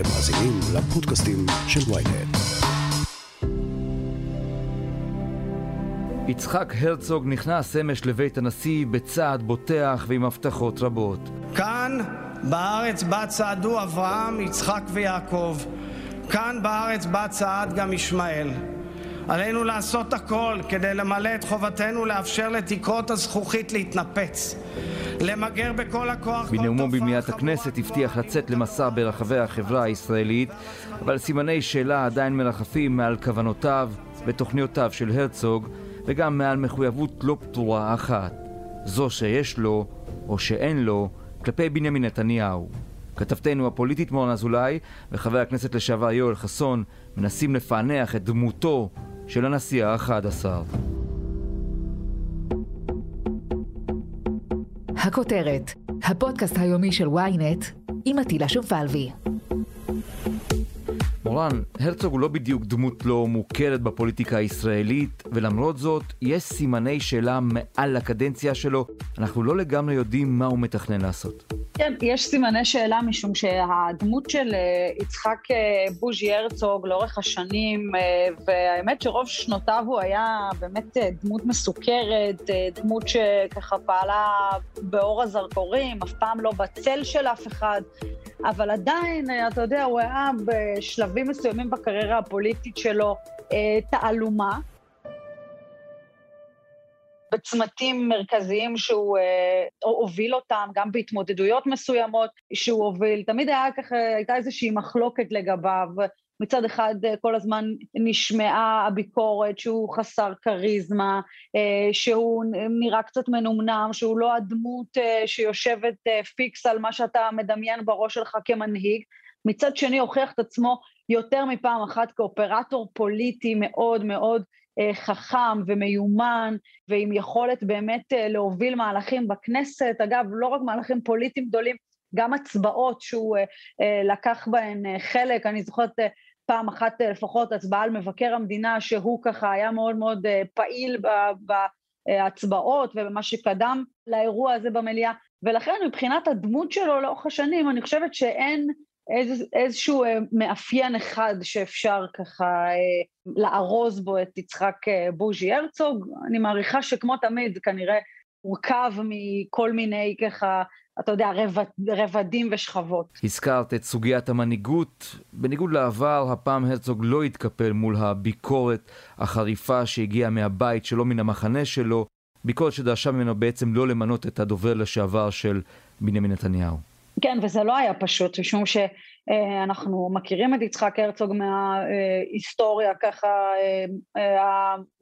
אתם 0.00 0.08
מאזינים 0.08 0.60
לפודקאסטים 0.74 1.46
של 1.68 1.80
ויינט. 1.92 2.36
יצחק 6.28 6.72
הרצוג 6.80 7.26
נכנס 7.26 7.76
אמש 7.76 8.06
לבית 8.06 8.38
הנשיא 8.38 8.86
בצעד 8.90 9.42
בוטח 9.42 10.04
ועם 10.08 10.24
הבטחות 10.24 10.80
רבות. 10.82 11.30
כאן, 11.54 11.98
בארץ 12.42 13.02
בה 13.02 13.26
צעדו 13.26 13.82
אברהם, 13.82 14.40
יצחק 14.40 14.82
ויעקב. 14.92 15.56
כאן 16.30 16.58
בארץ 16.62 17.06
בה 17.06 17.28
צעד 17.28 17.74
גם 17.74 17.92
ישמעאל. 17.92 18.50
עלינו 19.28 19.64
לעשות 19.64 20.12
הכל 20.12 20.58
כדי 20.68 20.94
למלא 20.94 21.34
את 21.34 21.44
חובתנו 21.44 22.04
לאפשר 22.04 22.48
לתקרות 22.48 23.10
הזכוכית 23.10 23.72
להתנפץ. 23.72 24.56
למגר 25.20 25.72
בכל 25.72 26.10
הכוח... 26.10 26.50
בנאומו 26.50 26.88
במליאת 26.88 27.28
הכנסת 27.28 27.78
הבטיח 27.78 28.16
לצאת 28.16 28.50
למסע 28.50 28.88
ברחבי 28.94 29.38
החברה 29.38 29.82
הישראלית, 29.82 30.50
אבל 31.00 31.18
סימני 31.18 31.62
שאלה 31.62 32.06
עדיין 32.06 32.36
מרחפים 32.36 32.96
מעל 32.96 33.16
כוונותיו 33.16 33.90
ותוכניותיו 34.26 34.92
של 34.92 35.10
הרצוג, 35.10 35.68
וגם 36.06 36.38
מעל 36.38 36.56
מחויבות 36.56 37.10
לא 37.22 37.36
פתורה 37.40 37.94
אחת, 37.94 38.32
זו 38.84 39.10
שיש 39.10 39.58
לו 39.58 39.86
או 40.28 40.38
שאין 40.38 40.84
לו 40.84 41.08
כלפי 41.44 41.68
בנימין 41.68 42.04
נתניהו. 42.04 42.68
כתבתנו 43.16 43.66
הפוליטית 43.66 44.12
מורן 44.12 44.30
אזולאי 44.30 44.78
וחבר 45.12 45.38
הכנסת 45.38 45.74
לשעבר 45.74 46.12
יואל 46.12 46.34
חסון 46.34 46.84
מנסים 47.16 47.54
לפענח 47.54 48.16
את 48.16 48.24
דמותו 48.24 48.90
של 49.30 49.44
הנשיא 49.44 49.84
האחד 49.84 50.26
עשר. 50.26 50.62
הכותרת, 54.88 55.72
הפודקאסט 56.02 56.58
היומי 56.58 56.92
של 56.92 57.06
ynet 57.06 57.64
עם 58.04 58.18
עטילה 58.18 58.48
שומפלבי. 58.48 59.10
מורן, 61.24 61.62
הרצוג 61.80 62.12
הוא 62.12 62.20
לא 62.20 62.28
בדיוק 62.28 62.64
דמות 62.64 63.04
לא 63.06 63.26
מוכרת 63.26 63.80
בפוליטיקה 63.80 64.36
הישראלית, 64.36 65.22
ולמרות 65.32 65.78
זאת, 65.78 66.04
יש 66.22 66.42
סימני 66.42 67.00
שאלה 67.00 67.40
מעל 67.40 67.96
לקדנציה 67.96 68.54
שלו. 68.54 68.86
אנחנו 69.18 69.42
לא 69.42 69.56
לגמרי 69.56 69.94
יודעים 69.94 70.38
מה 70.38 70.46
הוא 70.46 70.58
מתכנן 70.58 71.00
לעשות. 71.00 71.59
כן, 71.80 71.94
יש 72.02 72.26
סימני 72.26 72.64
שאלה 72.64 73.02
משום 73.02 73.34
שהדמות 73.34 74.30
של 74.30 74.54
אה, 74.54 74.90
יצחק 75.02 75.50
אה, 75.50 75.84
בוז'י 76.00 76.34
הרצוג 76.34 76.86
לאורך 76.86 77.18
השנים, 77.18 77.94
אה, 77.94 78.26
והאמת 78.46 79.02
שרוב 79.02 79.28
שנותיו 79.28 79.84
הוא 79.86 80.00
היה 80.00 80.48
באמת 80.58 80.96
דמות 81.24 81.46
מסוכרת, 81.46 82.50
דמות 82.74 83.08
שככה 83.08 83.78
פעלה 83.78 84.28
באור 84.82 85.22
הזרקורים, 85.22 85.98
אף 86.02 86.12
פעם 86.12 86.40
לא 86.40 86.50
בצל 86.56 87.04
של 87.04 87.26
אף 87.26 87.46
אחד, 87.46 87.80
אבל 88.44 88.70
עדיין, 88.70 89.26
אתה 89.48 89.62
יודע, 89.62 89.84
הוא 89.84 90.00
היה 90.00 90.30
בשלבים 90.44 91.28
מסוימים 91.28 91.70
בקריירה 91.70 92.18
הפוליטית 92.18 92.76
שלו 92.76 93.16
תעלומה. 93.90 94.58
בצמתים 97.32 98.08
מרכזיים 98.08 98.76
שהוא 98.76 99.18
אה, 99.18 99.66
הוביל 99.84 100.34
אותם, 100.34 100.68
גם 100.74 100.92
בהתמודדויות 100.92 101.66
מסוימות 101.66 102.30
שהוא 102.52 102.84
הוביל. 102.84 103.22
תמיד 103.22 103.48
היה 103.48 103.72
ככה, 103.76 103.96
הייתה 103.96 104.36
איזושהי 104.36 104.70
מחלוקת 104.70 105.26
לגביו. 105.30 105.88
מצד 106.40 106.64
אחד 106.64 106.94
אה, 107.04 107.14
כל 107.20 107.34
הזמן 107.34 107.64
נשמעה 107.94 108.86
הביקורת 108.86 109.58
שהוא 109.58 109.94
חסר 109.96 110.32
כריזמה, 110.42 111.20
אה, 111.56 111.88
שהוא 111.92 112.44
נראה 112.80 113.02
קצת 113.02 113.28
מנומנם, 113.28 113.88
שהוא 113.92 114.18
לא 114.18 114.34
הדמות 114.34 114.98
אה, 114.98 115.22
שיושבת 115.26 115.94
פיקס 116.36 116.66
על 116.66 116.78
מה 116.78 116.92
שאתה 116.92 117.28
מדמיין 117.32 117.84
בראש 117.84 118.14
שלך 118.14 118.36
כמנהיג. 118.44 119.02
מצד 119.44 119.76
שני 119.76 119.98
הוכיח 119.98 120.32
את 120.32 120.38
עצמו 120.38 120.80
יותר 121.08 121.44
מפעם 121.44 121.82
אחת 121.82 122.12
כאופרטור 122.12 122.90
פוליטי 122.94 123.54
מאוד 123.54 124.04
מאוד 124.04 124.42
חכם 124.92 125.62
ומיומן 125.66 126.56
ועם 126.88 127.12
יכולת 127.12 127.62
באמת 127.62 128.12
אה, 128.12 128.28
להוביל 128.28 128.74
מהלכים 128.74 129.28
בכנסת, 129.28 129.96
אגב 130.04 130.24
לא 130.30 130.46
רק 130.46 130.60
מהלכים 130.60 131.00
פוליטיים 131.00 131.46
גדולים, 131.46 131.76
גם 132.14 132.32
הצבעות 132.32 133.00
שהוא 133.00 133.36
אה, 133.80 134.02
לקח 134.04 134.48
בהן 134.50 134.98
חלק, 134.98 135.46
אני 135.46 135.62
זוכרת 135.62 135.92
פעם 136.46 136.68
אחת 136.68 137.00
לפחות 137.00 137.52
הצבעה 137.52 137.82
על 137.82 137.90
מבקר 137.90 138.34
המדינה 138.34 138.80
שהוא 138.80 139.22
ככה 139.22 139.52
היה 139.52 139.70
מאוד 139.70 139.96
מאוד 139.96 140.26
פעיל 140.54 140.98
בהצבעות 142.06 142.92
ובמה 142.96 143.22
שקדם 143.22 143.84
לאירוע 144.06 144.52
הזה 144.52 144.70
במליאה. 144.70 145.12
ולכן 145.42 145.74
מבחינת 145.86 146.28
הדמות 146.28 146.72
שלו 146.72 147.00
לאורך 147.00 147.26
השנים 147.26 147.70
אני 147.70 147.82
חושבת 147.82 148.14
שאין 148.14 148.68
איז, 149.10 149.44
איזשהו 149.52 150.04
אה, 150.04 150.18
מאפיין 150.32 150.94
אחד 150.94 151.34
שאפשר 151.42 152.04
ככה 152.18 152.44
אה, 152.44 152.74
לארוז 153.36 154.00
בו 154.00 154.18
את 154.18 154.38
יצחק 154.38 154.76
אה, 154.88 155.08
בוז'י 155.12 155.52
הרצוג. 155.52 156.06
אני 156.28 156.38
מעריכה 156.38 156.82
שכמו 156.82 157.16
תמיד 157.16 157.58
כנראה 157.58 157.98
מורכב 158.44 158.92
מכל 159.04 159.72
מיני 159.72 160.16
ככה, 160.20 160.62
אתה 161.00 161.12
יודע, 161.12 161.30
רבד, 161.34 161.64
רבדים 161.88 162.48
ושכבות. 162.52 163.06
הזכרת 163.24 163.74
את 163.74 163.84
סוגיית 163.84 164.28
המנהיגות. 164.28 165.16
בניגוד 165.32 165.72
לעבר, 165.72 166.28
הפעם 166.32 166.64
הרצוג 166.64 167.00
לא 167.04 167.22
התקפל 167.22 167.72
מול 167.72 167.96
הביקורת 167.96 168.90
החריפה 169.18 169.86
שהגיעה 169.86 170.30
מהבית 170.30 170.84
שלו, 170.84 171.04
מן 171.04 171.20
המחנה 171.20 171.64
שלו. 171.64 172.06
ביקורת 172.44 172.72
שדרשה 172.72 173.10
ממנו 173.10 173.34
בעצם 173.34 173.74
לא 173.74 173.88
למנות 173.88 174.26
את 174.26 174.40
הדובר 174.40 174.74
לשעבר 174.74 175.30
של 175.30 175.62
בנימין 176.00 176.32
נתניהו. 176.32 176.89
כן, 177.20 177.38
וזה 177.42 177.64
לא 177.64 177.76
היה 177.76 177.94
פשוט, 177.94 178.38
משום 178.38 178.66
שאנחנו 179.28 180.10
מכירים 180.12 180.54
את 180.54 180.62
יצחק 180.62 180.98
הרצוג 180.98 181.32
מההיסטוריה 181.32 182.94
ככה 182.94 183.52
אה, 184.16 184.44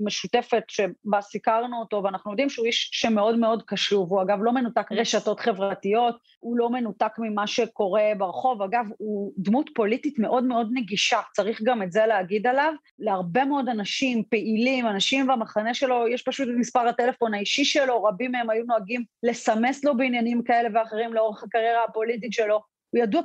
המשותפת 0.01 0.63
שבה 0.69 1.21
סיקרנו 1.21 1.81
אותו, 1.81 2.03
ואנחנו 2.05 2.31
יודעים 2.31 2.49
שהוא 2.49 2.67
איש 2.67 2.91
שמאוד 2.93 3.39
מאוד 3.39 3.63
קשוב, 3.67 4.13
הוא 4.13 4.23
אגב 4.23 4.39
לא 4.43 4.53
מנותק 4.53 4.93
רשתות 4.93 5.41
חברתיות, 5.41 6.17
הוא 6.41 6.57
לא 6.57 6.71
מנותק 6.71 7.13
ממה 7.19 7.47
שקורה 7.47 8.13
ברחוב, 8.19 8.63
אגב, 8.63 8.85
הוא 8.99 9.33
דמות 9.39 9.71
פוליטית 9.75 10.19
מאוד 10.19 10.45
מאוד 10.45 10.69
נגישה, 10.73 11.21
צריך 11.33 11.63
גם 11.63 11.83
את 11.83 11.93
זה 11.93 12.07
להגיד 12.07 12.47
עליו, 12.47 12.73
להרבה 12.99 13.45
מאוד 13.45 13.69
אנשים, 13.69 14.23
פעילים, 14.31 14.87
אנשים 14.87 15.27
במחנה 15.27 15.75
שלו, 15.75 16.09
יש 16.09 16.23
פשוט 16.23 16.49
את 16.49 16.55
מספר 16.59 16.89
הטלפון 16.89 17.35
האישי 17.35 17.65
שלו, 17.65 18.05
רבים 18.05 18.33
מהם 18.33 18.51
היו 18.51 18.65
נוהגים 18.65 19.05
לסמס 19.23 19.85
לו 19.85 19.97
בעניינים 19.97 20.43
כאלה 20.43 20.69
ואחרים 20.75 21.15
לאורך 21.15 21.43
הקריירה 21.43 21.85
הפוליטית 21.85 22.33
שלו, 22.33 22.61
הוא 22.91 23.03
ידוע 23.03 23.23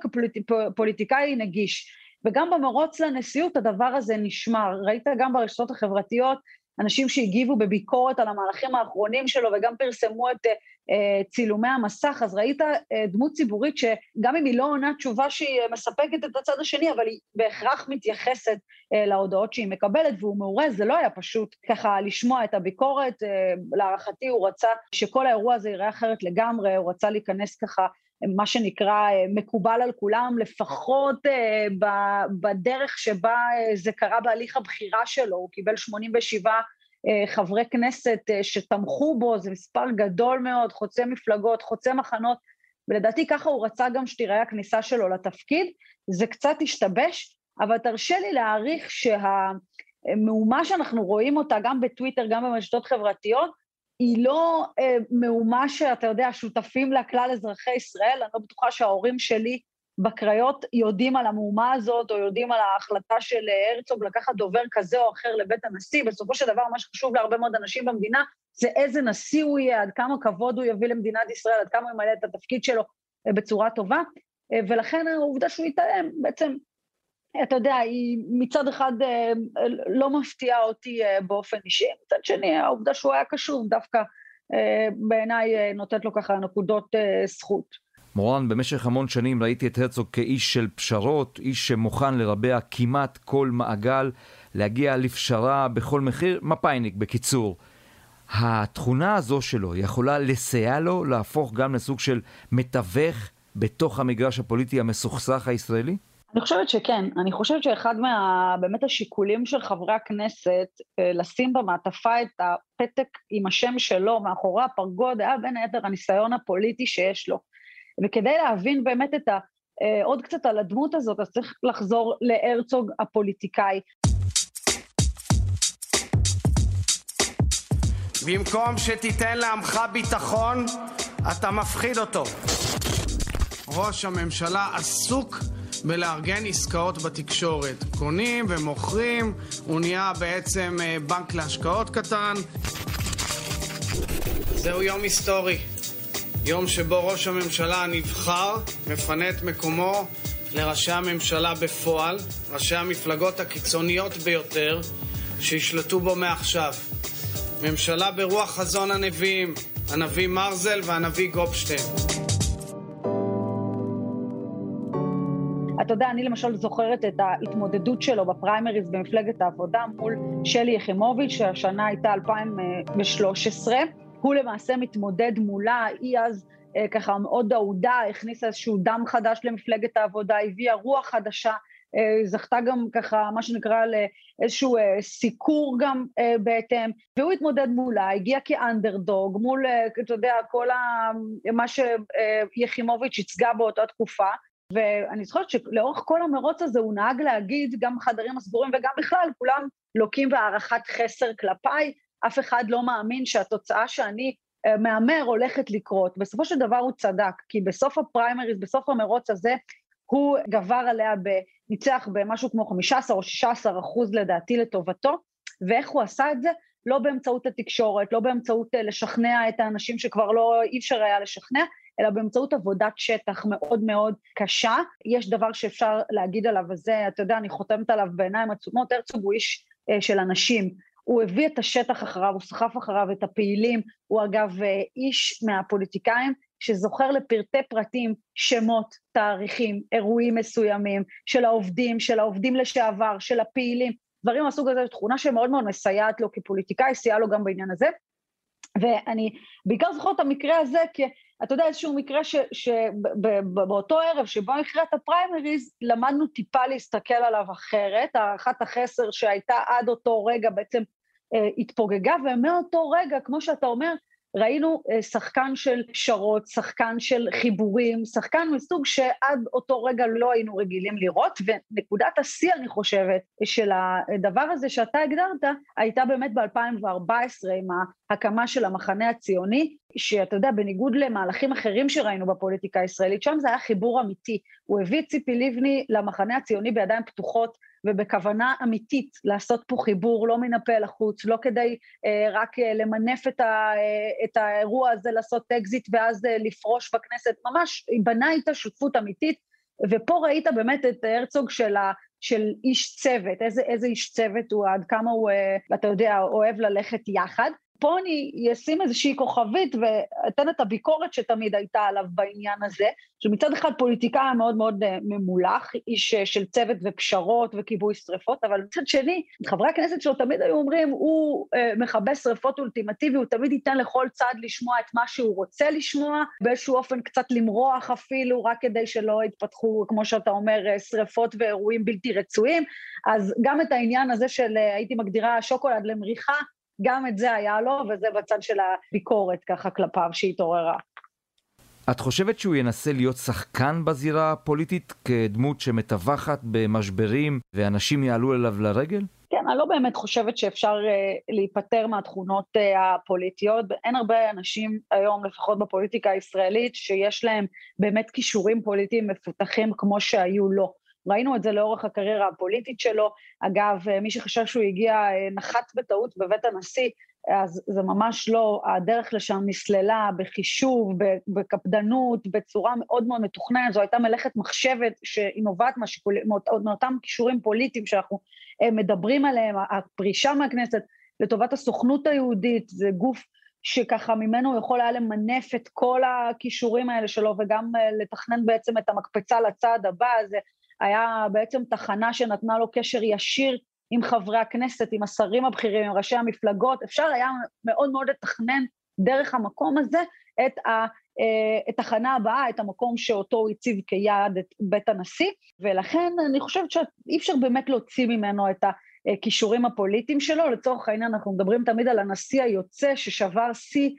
כפוליטיקאי 0.76 1.36
נגיש. 1.36 1.94
וגם 2.26 2.50
במרוץ 2.50 3.00
לנשיאות 3.00 3.58
הדבר 3.58 3.86
הזה 3.86 4.18
נשמר. 4.18 4.72
ראית 4.86 5.04
גם 5.18 5.34
ברשתות 5.34 5.72
החברתיות 5.72 6.38
אנשים 6.80 7.10
שהגיבו 7.10 7.56
בביקורת 7.56 8.20
על 8.20 8.28
המהלכים 8.28 8.76
האחרונים 8.76 9.28
שלו 9.28 9.50
וגם 9.58 9.78
פרסמו 9.78 10.32
את 10.32 10.46
uh, 10.46 10.50
צילומי 11.30 11.68
המסך, 11.68 12.22
אז 12.26 12.36
ראית 12.36 12.62
uh, 12.62 12.66
דמות 13.08 13.32
ציבורית 13.34 13.78
שגם 13.78 14.36
אם 14.36 14.46
היא 14.46 14.58
לא 14.58 14.66
עונה 14.66 14.94
תשובה 14.98 15.30
שהיא 15.30 15.60
מספקת 15.72 16.24
את 16.26 16.36
הצד 16.36 16.54
השני, 16.60 16.92
אבל 16.92 17.08
היא 17.08 17.20
בהכרח 17.36 17.86
מתייחסת 17.90 18.58
uh, 18.58 19.08
להודעות 19.08 19.54
שהיא 19.54 19.68
מקבלת, 19.68 20.14
והוא 20.20 20.38
מעורה, 20.38 20.70
זה 20.70 20.86
לא 20.86 20.98
היה 20.98 21.10
פשוט 21.10 21.56
ככה 21.70 22.02
לשמוע 22.02 22.44
את 22.44 22.54
הביקורת. 22.54 23.16
להערכתי 23.72 24.28
הוא 24.28 24.48
רצה 24.48 24.68
שכל 24.96 25.26
האירוע 25.26 25.54
הזה 25.56 25.70
ייראה 25.70 25.90
אחרת 25.90 26.24
לגמרי, 26.24 26.76
הוא 26.76 26.90
רצה 26.90 27.10
להיכנס 27.10 27.56
ככה 27.56 27.88
מה 28.36 28.46
שנקרא 28.46 29.10
מקובל 29.36 29.82
על 29.84 29.92
כולם, 29.92 30.36
לפחות 30.40 31.16
בדרך 32.42 32.98
שבה 32.98 33.38
זה 33.74 33.92
קרה 33.92 34.22
בהליך 34.22 34.58
הבחירה 34.58 35.06
שלו, 35.06 35.38
הוא 35.38 35.50
קיבל 35.52 35.76
87 35.76 36.52
חברי 37.28 37.64
כנסת 37.72 38.20
שתמכו 38.42 39.20
בו, 39.20 39.38
זה 39.38 39.52
מספר 39.52 39.86
גדול 39.96 40.40
מאוד, 40.40 40.74
חוצה 40.74 41.06
מפלגות, 41.06 41.62
חוצה 41.62 41.94
מחנות, 41.94 42.38
ולדעתי 42.88 43.28
ככה 43.28 43.50
הוא 43.50 43.66
רצה 43.66 43.90
גם 43.90 44.08
שתיראה 44.08 44.42
הכניסה 44.42 44.82
שלו 44.82 45.10
לתפקיד, 45.10 45.72
זה 46.10 46.28
קצת 46.28 46.56
השתבש, 46.62 47.36
אבל 47.60 47.78
תרשה 47.78 48.20
לי 48.20 48.32
להעריך 48.32 48.92
שהמהומה 48.92 50.66
שאנחנו 50.66 51.06
רואים 51.06 51.38
אותה 51.38 51.58
גם 51.64 51.82
בטוויטר, 51.82 52.26
גם 52.30 52.44
ברשתות 52.44 52.86
חברתיות, 52.86 53.52
היא 54.00 54.24
לא 54.24 54.66
אה, 54.80 54.98
מהומה 55.12 55.70
שאתה 55.70 56.08
יודע, 56.08 56.30
שותפים 56.32 56.92
לה 56.92 57.04
כלל 57.04 57.30
אזרחי 57.34 57.72
ישראל, 57.76 58.20
אני 58.22 58.30
לא 58.34 58.40
בטוחה 58.40 58.72
שההורים 58.72 59.20
שלי 59.20 59.60
בקריות 59.98 60.66
יודעים 60.74 61.16
על 61.16 61.26
המהומה 61.26 61.74
הזאת, 61.74 62.12
או 62.12 62.18
יודעים 62.18 62.52
על 62.52 62.60
ההחלטה 62.60 63.16
של 63.20 63.50
אה, 63.50 63.76
הרצוג 63.76 64.06
לקחת 64.06 64.36
דובר 64.36 64.62
כזה 64.72 65.00
או 65.00 65.12
אחר 65.12 65.36
לבית 65.36 65.66
הנשיא. 65.66 66.04
בסופו 66.04 66.36
של 66.36 66.46
דבר, 66.46 66.64
מה 66.72 66.80
שחשוב 66.80 67.16
להרבה 67.16 67.38
מאוד 67.38 67.56
אנשים 67.56 67.86
במדינה, 67.86 68.24
זה 68.54 68.68
איזה 68.68 69.02
נשיא 69.02 69.44
הוא 69.44 69.60
יהיה, 69.60 69.82
עד 69.82 69.92
כמה 69.96 70.16
כבוד 70.22 70.58
הוא 70.58 70.66
יביא 70.66 70.88
למדינת 70.88 71.30
ישראל, 71.32 71.56
עד 71.62 71.70
כמה 71.70 71.82
הוא 71.82 71.92
ימלא 71.92 72.14
את 72.14 72.24
התפקיד 72.24 72.64
שלו 72.64 72.84
אה, 73.28 73.34
בצורה 73.34 73.70
טובה. 73.70 74.02
אה, 74.54 74.60
ולכן 74.68 75.08
העובדה 75.08 75.50
שהוא 75.50 75.66
יתאם, 75.66 76.10
בעצם 76.22 76.56
אתה 77.44 77.56
יודע, 77.56 77.76
היא 77.76 78.18
מצד 78.30 78.68
אחד 78.68 78.92
לא 79.88 80.20
מפתיעה 80.20 80.64
אותי 80.64 81.00
באופן 81.28 81.58
אישי, 81.66 81.86
מצד 82.06 82.18
שני 82.24 82.56
העובדה 82.56 82.94
שהוא 82.94 83.14
היה 83.14 83.26
קשוב 83.26 83.68
דווקא 83.70 84.02
בעיניי 85.08 85.74
נותנת 85.74 86.06
לו 86.06 86.14
ככה 86.14 86.36
נקודות 86.36 86.88
זכות. 87.26 87.83
מורן, 88.16 88.50
במשך 88.50 88.86
המון 88.86 89.08
שנים 89.08 89.44
ראיתי 89.44 89.68
את 89.68 89.78
הרצוג 89.78 90.08
כאיש 90.12 90.54
של 90.54 90.68
פשרות, 90.76 91.40
איש 91.40 91.68
שמוכן 91.68 92.14
לרבע 92.18 92.60
כמעט 92.72 93.18
כל 93.18 93.50
מעגל, 93.52 94.12
להגיע 94.56 94.98
לפשרה 94.98 95.68
בכל 95.68 96.02
מחיר, 96.02 96.40
מפאיניק 96.42 96.96
בקיצור. 96.96 97.58
התכונה 98.34 99.16
הזו 99.16 99.42
שלו 99.42 99.76
יכולה 99.76 100.20
לסייע 100.20 100.80
לו 100.80 101.06
להפוך 101.06 101.54
גם 101.54 101.76
לסוג 101.76 102.00
של 102.00 102.22
מתווך 102.52 103.30
בתוך 103.56 104.00
המגרש 104.00 104.40
הפוליטי 104.40 104.80
המסוכסך 104.80 105.48
הישראלי? 105.48 105.98
אני 106.34 106.42
חושבת 106.42 106.70
שכן. 106.70 107.06
אני 107.22 107.32
חושבת 107.32 107.64
שאחד 107.64 107.96
מה... 108.00 108.56
באמת 108.60 108.84
השיקולים 108.84 109.46
של 109.46 109.62
חברי 109.62 109.94
הכנסת, 109.94 110.68
אה, 111.00 111.12
לשים 111.14 111.54
במעטפה 111.54 112.22
את 112.22 112.40
הפתק 112.40 113.08
עם 113.30 113.48
השם 113.48 113.80
שלו 113.80 114.20
מאחורי 114.20 114.64
הפרגוד, 114.64 115.22
היה 115.22 115.38
בין 115.38 115.58
היתר 115.58 115.80
הניסיון 115.84 116.34
הפוליטי 116.34 116.88
שיש 116.88 117.30
לו. 117.30 117.40
וכדי 118.04 118.36
להבין 118.44 118.84
באמת 118.84 119.14
את 119.14 119.28
ה... 119.28 119.40
אה, 119.82 120.06
עוד 120.06 120.22
קצת 120.22 120.46
על 120.46 120.60
הדמות 120.60 120.96
הזאת, 120.96 121.20
אז 121.20 121.30
צריך 121.32 121.54
לחזור 121.64 122.18
להרצוג 122.22 122.92
הפוליטיקאי. 123.00 123.80
במקום 128.28 128.78
שתיתן 128.78 129.38
לעמך 129.38 129.80
ביטחון, 129.94 130.66
אתה 131.32 131.52
מפחיד 131.52 131.98
אותו. 131.98 132.24
ראש 133.68 134.06
הממשלה 134.06 134.68
עסוק 134.76 135.38
בלארגן 135.84 136.46
עסקאות 136.46 137.02
בתקשורת. 137.02 137.84
קונים 138.00 138.46
ומוכרים, 138.50 139.34
הוא 139.66 139.80
נהיה 139.80 140.12
בעצם 140.20 140.78
אה, 140.82 140.98
בנק 141.08 141.34
להשקעות 141.34 141.90
קטן. 141.90 142.34
זהו 144.56 144.82
יום 144.82 145.02
היסטורי. 145.02 145.73
יום 146.46 146.68
שבו 146.68 147.08
ראש 147.08 147.28
הממשלה 147.28 147.84
הנבחר 147.84 148.56
מפנה 148.88 149.30
את 149.30 149.44
מקומו 149.44 150.06
לראשי 150.56 150.92
הממשלה 150.92 151.54
בפועל, 151.62 152.18
ראשי 152.54 152.76
המפלגות 152.76 153.40
הקיצוניות 153.40 154.18
ביותר 154.18 154.82
שישלטו 155.40 156.00
בו 156.00 156.16
מעכשיו. 156.16 156.74
ממשלה 157.64 158.12
ברוח 158.12 158.50
חזון 158.50 158.92
הנביאים, 158.92 159.54
הנביא 159.94 160.28
מרזל 160.28 160.80
והנביא 160.84 161.32
גופשטיין. 161.32 161.80
אתה 165.82 165.94
יודע, 165.94 166.10
אני 166.10 166.24
למשל 166.24 166.56
זוכרת 166.56 167.06
את 167.06 167.20
ההתמודדות 167.20 168.02
שלו 168.02 168.26
בפריימריז 168.26 168.90
במפלגת 168.90 169.42
העבודה 169.42 169.80
מול 169.96 170.16
שלי 170.44 170.72
יחימוביץ', 170.72 171.32
שהשנה 171.32 171.86
הייתה 171.86 172.14
2013. 172.14 173.76
הוא 174.24 174.36
למעשה 174.36 174.78
מתמודד 174.78 175.40
מולה, 175.40 175.86
היא 176.00 176.20
אז 176.20 176.46
אה, 176.78 176.88
ככה 176.88 177.18
מאוד 177.18 177.54
אהודה, 177.54 178.02
הכניסה 178.10 178.48
איזשהו 178.48 178.78
דם 178.78 179.04
חדש 179.08 179.40
למפלגת 179.44 179.98
העבודה, 179.98 180.38
הביאה 180.40 180.74
רוח 180.74 181.10
חדשה, 181.10 181.54
אה, 181.96 182.26
זכתה 182.26 182.58
גם 182.66 182.88
ככה, 182.94 183.30
מה 183.34 183.42
שנקרא, 183.42 183.86
לאיזשהו 183.86 184.78
אה, 184.78 184.98
סיקור 185.02 185.78
גם 185.80 186.06
בהתאם, 186.40 186.92
והוא 187.20 187.32
התמודד 187.32 187.68
מולה, 187.68 188.10
הגיע 188.10 188.40
כאנדרדוג, 188.46 189.38
מול, 189.42 189.66
אתה 190.04 190.14
יודע, 190.14 190.34
כל 190.52 190.70
ה, 190.70 191.12
מה 191.54 191.66
שיחימוביץ' 191.68 193.18
ייצגה 193.18 193.54
באותה 193.54 193.86
תקופה, 193.86 194.30
ואני 194.74 195.26
זוכרת 195.26 195.50
שלאורך 195.50 196.02
כל 196.06 196.22
המרוץ 196.22 196.62
הזה 196.62 196.80
הוא 196.80 196.94
נהג 196.94 197.22
להגיד, 197.22 197.76
גם 197.80 197.96
בחדרים 197.96 198.38
הסגורים 198.38 198.72
וגם 198.74 198.92
בכלל, 198.98 199.30
כולם 199.38 199.68
לוקים 199.96 200.30
בהערכת 200.30 200.82
חסר 200.88 201.32
כלפיי, 201.40 201.94
אף 202.28 202.40
אחד 202.40 202.64
לא 202.68 202.86
מאמין 202.86 203.26
שהתוצאה 203.26 203.88
שאני 203.88 204.36
אה, 204.66 204.78
מהמר 204.78 205.22
הולכת 205.26 205.72
לקרות. 205.72 206.18
בסופו 206.18 206.46
של 206.46 206.60
דבר 206.60 206.78
הוא 206.78 206.92
צדק, 206.92 207.34
כי 207.50 207.62
בסוף 207.62 207.98
הפריימריז, 207.98 208.60
בסוף 208.60 208.90
המרוץ 208.90 209.30
הזה, 209.30 209.56
הוא 210.06 210.38
גבר 210.50 210.76
עליה, 210.76 211.14
ניצח 211.70 212.10
במשהו 212.14 212.52
כמו 212.52 212.66
15 212.66 213.18
או 213.18 213.24
16 213.24 213.80
אחוז 213.80 214.14
לדעתי 214.14 214.58
לטובתו, 214.58 215.18
ואיך 215.68 215.90
הוא 215.90 216.02
עשה 216.02 216.32
את 216.32 216.42
זה? 216.42 216.50
לא 216.86 217.00
באמצעות 217.00 217.46
התקשורת, 217.46 218.14
לא 218.14 218.20
באמצעות 218.20 218.76
אה, 218.76 218.84
לשכנע 218.84 219.50
את 219.50 219.60
האנשים 219.60 220.00
שכבר 220.00 220.32
לא, 220.32 220.62
אי 220.64 220.78
אפשר 220.78 221.04
היה 221.04 221.20
לשכנע, 221.20 221.64
אלא 222.00 222.10
באמצעות 222.10 222.54
עבודת 222.54 222.94
שטח 222.96 223.46
מאוד 223.46 223.84
מאוד 223.84 224.16
קשה. 224.36 224.76
יש 225.06 225.30
דבר 225.30 225.54
שאפשר 225.54 226.00
להגיד 226.12 226.48
עליו, 226.48 226.64
וזה, 226.70 227.08
אתה 227.08 227.24
יודע, 227.24 227.38
אני 227.38 227.50
חותמת 227.50 227.90
עליו 227.90 228.08
בעיניים 228.16 228.52
עצומות, 228.52 228.92
הרצוג 228.92 229.24
הוא 229.24 229.34
איש 229.34 229.66
אה, 229.90 230.02
של 230.02 230.20
אנשים. 230.20 230.74
הוא 231.04 231.24
הביא 231.24 231.48
את 231.48 231.60
השטח 231.60 232.04
אחריו, 232.04 232.34
הוא 232.34 232.42
סחף 232.42 232.78
אחריו 232.78 233.08
את 233.12 233.24
הפעילים, 233.24 233.82
הוא 234.08 234.24
אגב 234.24 234.62
אה, 234.62 234.82
איש 234.96 235.44
מהפוליטיקאים 235.44 236.34
שזוכר 236.60 237.12
לפרטי 237.12 237.58
פרטים 237.70 238.16
שמות, 238.36 238.96
תאריכים, 239.12 239.82
אירועים 239.92 240.36
מסוימים, 240.36 241.04
של 241.26 241.46
העובדים, 241.46 242.00
של 242.00 242.20
העובדים 242.20 242.56
לשעבר, 242.56 243.20
של 243.20 243.40
הפעילים, 243.40 243.94
דברים 244.24 244.44
מהסוג 244.44 244.70
הזה, 244.70 244.88
תכונה 244.92 245.18
שמאוד 245.18 245.50
מאוד 245.50 245.66
מסייעת 245.66 246.22
לו 246.22 246.32
כפוליטיקאי, 246.32 246.96
סייעה 246.96 247.20
לו 247.20 247.30
גם 247.30 247.44
בעניין 247.44 247.72
הזה. 247.72 247.88
ואני 248.82 249.30
בעיקר 249.66 249.94
זוכרת 249.94 250.16
את 250.16 250.20
המקרה 250.20 250.58
הזה, 250.58 250.80
כי 250.94 251.04
אתה 251.44 251.54
יודע, 251.54 251.66
איזשהו 251.66 251.94
מקרה 251.94 252.20
שבאותו 252.52 254.00
ערב 254.00 254.26
שבו 254.26 254.54
הכריע 254.54 254.84
את 254.84 254.94
הפריימריז, 254.94 255.74
למדנו 255.82 256.28
טיפה 256.28 256.68
להסתכל 256.68 257.14
עליו 257.14 257.46
אחרת, 257.52 258.16
הערכת 258.16 258.62
החסר 258.62 259.12
שהייתה 259.12 259.56
עד 259.68 259.90
אותו 259.90 260.26
רגע 260.26 260.50
בעצם 260.50 260.84
אה, 261.36 261.50
התפוגגה, 261.58 262.16
ומאותו 262.26 262.90
רגע, 262.90 263.20
כמו 263.20 263.42
שאתה 263.42 263.68
אומר, 263.68 263.94
ראינו 264.36 264.84
אה, 264.92 265.02
שחקן 265.02 265.52
של 265.56 265.84
פשרות, 265.94 266.48
שחקן 266.48 267.00
של 267.00 267.28
חיבורים, 267.42 268.06
שחקן 268.06 268.48
מסוג 268.52 268.86
שעד 268.86 269.40
אותו 269.54 269.84
רגע 269.84 270.08
לא 270.08 270.32
היינו 270.32 270.56
רגילים 270.56 270.98
לראות, 270.98 271.40
ונקודת 271.46 272.20
השיא, 272.20 272.54
אני 272.54 272.68
חושבת, 272.68 273.22
של 273.44 273.70
הדבר 273.74 274.42
הזה 274.42 274.70
שאתה 274.70 275.00
הגדרת, 275.00 275.56
הייתה 275.78 276.06
באמת 276.06 276.34
ב-2014 276.34 277.52
עם 277.58 277.68
ההקמה 278.10 278.48
של 278.48 278.66
המחנה 278.66 279.10
הציוני, 279.10 279.76
שאתה 279.98 280.36
יודע, 280.36 280.52
בניגוד 280.52 280.96
למהלכים 280.96 281.52
אחרים 281.52 281.90
שראינו 281.90 282.26
בפוליטיקה 282.26 282.80
הישראלית, 282.80 283.24
שם 283.24 283.38
זה 283.40 283.48
היה 283.48 283.60
חיבור 283.60 284.02
אמיתי. 284.02 284.42
הוא 284.64 284.82
הביא 284.82 285.00
את 285.00 285.06
ציפי 285.06 285.36
לבני 285.36 285.86
למחנה 285.90 286.38
הציוני 286.38 286.72
בידיים 286.72 287.04
פתוחות, 287.06 287.58
ובכוונה 287.86 288.56
אמיתית 288.64 289.10
לעשות 289.24 289.64
פה 289.68 289.76
חיבור, 289.84 290.28
לא 290.28 290.38
מן 290.38 290.54
הפה 290.54 290.80
לחוץ, 290.80 291.26
לא 291.26 291.38
כדי 291.42 291.78
אה, 292.06 292.28
רק 292.32 292.60
אה, 292.60 292.74
למנף 292.74 293.28
את, 293.28 293.40
ה, 293.40 293.72
אה, 293.76 294.26
את 294.26 294.38
האירוע 294.38 294.92
הזה, 294.92 295.12
לעשות 295.12 295.52
אקזיט 295.52 295.88
ואז 295.92 296.26
אה, 296.26 296.38
לפרוש 296.38 296.92
בכנסת, 296.96 297.36
ממש 297.46 297.86
בנה 298.04 298.32
איתה 298.32 298.54
שותפות 298.54 298.96
אמיתית, 298.96 299.38
ופה 299.90 300.20
ראית 300.24 300.48
באמת 300.56 300.86
את 300.86 301.04
הרצוג 301.04 301.50
של, 301.50 301.76
ה, 301.76 301.92
של 302.22 302.54
איש 302.64 302.96
צוות, 302.96 303.42
איזה, 303.42 303.62
איזה 303.62 303.88
איש 303.88 304.12
צוות 304.12 304.52
הוא, 304.52 304.68
עד 304.68 304.84
כמה 304.90 305.12
הוא, 305.12 305.30
אה, 305.30 305.58
אתה 305.74 305.88
יודע, 305.88 306.20
אוהב 306.20 306.60
ללכת 306.60 307.02
יחד. 307.08 307.52
פה 307.80 308.00
אני 308.00 308.50
אשים 308.52 308.82
איזושהי 308.82 309.16
כוכבית 309.16 309.76
ואתן 309.76 310.50
את 310.50 310.60
הביקורת 310.60 311.14
שתמיד 311.14 311.56
הייתה 311.56 311.82
עליו 311.82 312.06
בעניין 312.10 312.64
הזה, 312.64 312.88
שמצד 313.20 313.54
אחד 313.54 313.72
פוליטיקאי 313.78 314.36
מאוד 314.38 314.58
מאוד 314.58 314.84
אה, 314.84 314.98
ממולח, 315.02 315.72
איש 315.88 316.14
אה, 316.14 316.26
של 316.26 316.46
צוות 316.46 316.78
ופשרות 316.84 317.56
וכיבוי 317.58 317.94
שרפות, 317.96 318.44
אבל 318.44 318.62
מצד 318.62 318.88
שני, 318.88 319.24
חברי 319.48 319.70
הכנסת 319.70 320.02
שלו 320.02 320.14
תמיד 320.14 320.42
היו 320.42 320.56
אומרים, 320.56 320.90
הוא 320.90 321.48
אה, 321.56 321.72
מכבה 321.78 322.16
שרפות 322.16 322.60
אולטימטיבי, 322.60 323.18
הוא 323.18 323.26
תמיד 323.26 323.52
ייתן 323.52 323.78
לכל 323.78 324.08
צד 324.14 324.34
לשמוע 324.42 324.76
את 324.80 324.86
מה 324.94 325.04
שהוא 325.08 325.36
רוצה 325.36 325.72
לשמוע, 325.72 326.24
באיזשהו 326.42 326.76
אופן 326.76 327.02
קצת 327.02 327.26
למרוח 327.32 327.92
אפילו, 327.92 328.44
רק 328.44 328.58
כדי 328.62 328.88
שלא 328.88 329.24
יתפתחו, 329.24 329.86
כמו 329.88 330.06
שאתה 330.06 330.32
אומר, 330.32 330.64
שרפות 330.80 331.36
ואירועים 331.40 331.86
בלתי 331.86 332.14
רצויים. 332.14 332.64
אז 333.08 333.34
גם 333.42 333.62
את 333.62 333.72
העניין 333.72 334.12
הזה 334.12 334.28
של, 334.28 334.58
הייתי 334.58 334.96
מגדירה 334.96 335.42
שוקולד 335.42 335.86
למריחה, 335.86 336.34
גם 336.82 337.08
את 337.08 337.18
זה 337.18 337.34
היה 337.34 337.62
לו, 337.62 337.84
וזה 337.90 338.08
בצד 338.16 338.42
של 338.42 338.58
הביקורת 338.60 339.40
ככה 339.48 339.70
כלפיו 339.70 340.10
שהתעוררה. 340.12 340.78
את 341.92 342.00
חושבת 342.00 342.40
שהוא 342.40 342.56
ינסה 342.56 342.94
להיות 342.94 343.18
שחקן 343.18 343.86
בזירה 343.86 344.32
הפוליטית 344.32 344.94
כדמות 345.06 345.60
שמטווחת 345.60 346.40
במשברים 346.44 347.40
ואנשים 347.54 348.04
יעלו 348.04 348.34
אליו 348.34 348.62
לרגל? 348.62 349.02
כן, 349.30 349.48
אני 349.50 349.58
לא 349.58 349.66
באמת 349.66 349.96
חושבת 349.96 350.38
שאפשר 350.38 350.76
uh, 350.76 351.36
להיפטר 351.36 351.88
מהתכונות 351.88 352.46
uh, 352.58 352.80
הפוליטיות. 352.80 353.66
אין 353.86 353.96
הרבה 353.96 354.30
אנשים 354.30 354.80
היום, 354.92 355.26
לפחות 355.26 355.60
בפוליטיקה 355.60 356.10
הישראלית, 356.10 356.76
שיש 356.76 357.24
להם 357.24 357.46
באמת 357.80 358.12
כישורים 358.12 358.62
פוליטיים 358.62 359.08
מפותחים 359.08 359.72
כמו 359.78 360.02
שהיו 360.02 360.50
לו. 360.52 360.74
ראינו 361.08 361.36
את 361.36 361.44
זה 361.44 361.52
לאורך 361.52 361.86
הקריירה 361.86 362.28
הפוליטית 362.28 362.80
שלו. 362.80 363.12
אגב, 363.40 363.86
מי 364.02 364.12
שחשב 364.12 364.46
שהוא 364.46 364.64
הגיע, 364.64 364.94
אה, 364.94 365.28
נחת 365.32 365.72
בטעות 365.76 366.18
בבית 366.18 366.46
הנשיא, 366.46 366.90
אז 367.28 367.64
זה 367.68 367.82
ממש 367.82 368.30
לא, 368.30 368.62
הדרך 368.76 369.14
לשם 369.14 369.42
נסללה 369.46 370.10
בחישוב, 370.18 370.94
בקפדנות, 371.28 372.28
בצורה 372.28 372.74
מאוד 372.80 373.08
מאוד 373.08 373.22
מתוכננת, 373.22 373.74
זו 373.74 373.80
הייתה 373.82 374.00
מלאכת 374.00 374.32
מחשבת 374.36 374.94
שהיא 375.04 375.44
נובעת 375.44 375.76
מאותם 376.64 376.98
כישורים 377.02 377.42
פוליטיים 377.42 377.86
שאנחנו 377.86 378.20
אה, 378.62 378.72
מדברים 378.72 379.26
עליהם, 379.26 379.56
הפרישה 379.72 380.34
מהכנסת 380.34 380.82
לטובת 381.20 381.54
הסוכנות 381.54 382.08
היהודית, 382.08 382.70
זה 382.70 382.90
גוף 382.98 383.24
שככה 383.64 384.16
ממנו 384.16 384.52
הוא 384.52 384.60
יכול 384.60 384.82
היה 384.82 384.92
למנף 384.92 385.56
את 385.56 385.70
כל 385.74 386.02
הכישורים 386.04 386.90
האלה 386.90 387.08
שלו 387.08 387.36
וגם 387.40 387.72
לתכנן 388.02 388.46
בעצם 388.46 388.78
את 388.78 388.90
המקפצה 388.90 389.42
לצעד 389.42 389.86
הבא, 389.86 390.08
זה 390.28 390.38
היה 390.84 391.28
בעצם 391.32 391.64
תחנה 391.70 392.14
שנתנה 392.14 392.58
לו 392.58 392.72
קשר 392.72 393.04
ישיר 393.04 393.58
עם 393.92 394.02
חברי 394.02 394.38
הכנסת, 394.38 394.90
עם 394.92 395.04
השרים 395.04 395.46
הבכירים, 395.46 395.86
עם 395.86 395.98
ראשי 395.98 396.16
המפלגות, 396.16 396.84
אפשר 396.84 397.06
היה 397.06 397.30
מאוד 397.66 397.92
מאוד 397.92 398.10
לתכנן 398.10 398.64
דרך 399.00 399.34
המקום 399.34 399.78
הזה 399.78 400.04
את 400.46 400.54
התחנה 401.70 402.10
אה, 402.10 402.16
הבאה, 402.16 402.50
את 402.50 402.60
המקום 402.60 402.98
שאותו 402.98 403.38
הוא 403.38 403.50
הציב 403.50 403.82
כיעד 403.88 404.38
את 404.38 404.46
בית 404.60 404.90
הנשיא, 404.90 405.32
ולכן 405.60 406.14
אני 406.30 406.40
חושבת 406.40 406.72
שאי 406.72 407.18
אפשר 407.18 407.34
באמת 407.42 407.70
להוציא 407.70 408.08
ממנו 408.08 408.50
את 408.50 408.64
הכישורים 409.18 409.66
הפוליטיים 409.66 410.20
שלו, 410.20 410.50
לצורך 410.50 410.90
העניין 410.90 411.14
אנחנו 411.14 411.34
מדברים 411.34 411.64
תמיד 411.64 411.88
על 411.88 412.00
הנשיא 412.00 412.44
היוצא 412.44 412.96
ששבר 412.96 413.54
שיא 413.54 413.90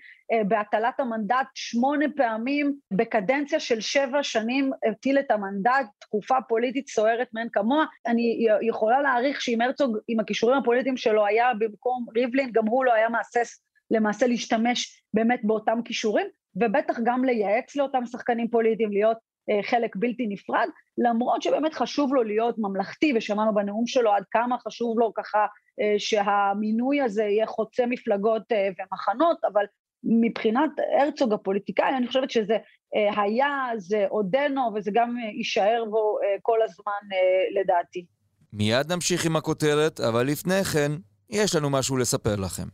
בהטלת 0.49 1.01
המנדט 1.01 1.47
שמונה 1.55 2.07
פעמים 2.17 2.75
בקדנציה 2.91 3.61
של 3.61 3.81
שבע 3.81 4.23
שנים 4.23 4.71
הטיל 4.91 5.19
את 5.19 5.31
המנדט, 5.31 5.87
תקופה 6.01 6.35
פוליטית 6.49 6.89
סוערת 6.89 7.29
מאין 7.35 7.49
כמוה. 7.53 7.85
אני 8.07 8.47
יכולה 8.63 9.03
להעריך 9.03 9.41
שאם 9.41 9.61
הרצוג 9.61 9.99
עם 10.09 10.21
הכישורים 10.21 10.59
הפוליטיים 10.59 10.97
שלו 10.97 11.27
היה 11.27 11.53
במקום 11.59 12.07
ריבלין, 12.15 12.51
גם 12.53 12.67
הוא 12.67 12.85
לא 12.85 12.95
היה 12.95 13.09
מהסס 13.09 13.65
למעשה 13.91 14.27
להשתמש 14.27 15.03
באמת 15.15 15.41
באותם 15.43 15.79
כישורים, 15.85 16.27
ובטח 16.57 16.97
גם 17.05 17.25
לייעץ 17.25 17.77
לאותם 17.77 18.07
שחקנים 18.07 18.49
פוליטיים 18.49 18.93
להיות 18.93 19.19
אה, 19.51 19.63
חלק 19.63 19.97
בלתי 19.97 20.27
נפרד, 20.27 20.69
למרות 20.99 21.43
שבאמת 21.43 21.75
חשוב 21.75 22.15
לו 22.15 22.23
להיות 22.23 22.55
ממלכתי, 22.59 23.13
ושמענו 23.17 23.55
בנאום 23.55 23.87
שלו 23.87 24.13
עד 24.13 24.25
כמה 24.31 24.59
חשוב 24.59 24.99
לו 24.99 25.15
ככה 25.15 25.47
אה, 25.81 25.95
שהמינוי 25.99 27.01
הזה 27.01 27.23
יהיה 27.23 27.47
חוצה 27.47 27.87
מפלגות 27.87 28.43
אה, 28.53 28.69
ומחנות, 28.79 29.45
אבל 29.53 29.65
מבחינת 30.05 30.71
הרצוג 31.01 31.33
הפוליטיקאי, 31.33 31.97
אני 31.97 32.07
חושבת 32.07 32.31
שזה 32.31 32.57
היה, 33.17 33.69
זה 33.77 34.05
עודנו, 34.09 34.71
וזה 34.75 34.91
גם 34.95 35.17
יישאר 35.37 35.85
בו 35.91 36.19
כל 36.43 36.59
הזמן 36.63 37.17
לדעתי. 37.61 38.05
מיד 38.53 38.93
נמשיך 38.93 39.27
עם 39.27 39.37
הכותרת, 39.37 40.01
אבל 40.01 40.27
לפני 40.27 40.65
כן, 40.65 40.93
יש 41.31 41.57
לנו 41.57 41.71
משהו 41.71 41.97
לספר 41.97 42.37
לכם. 42.37 42.67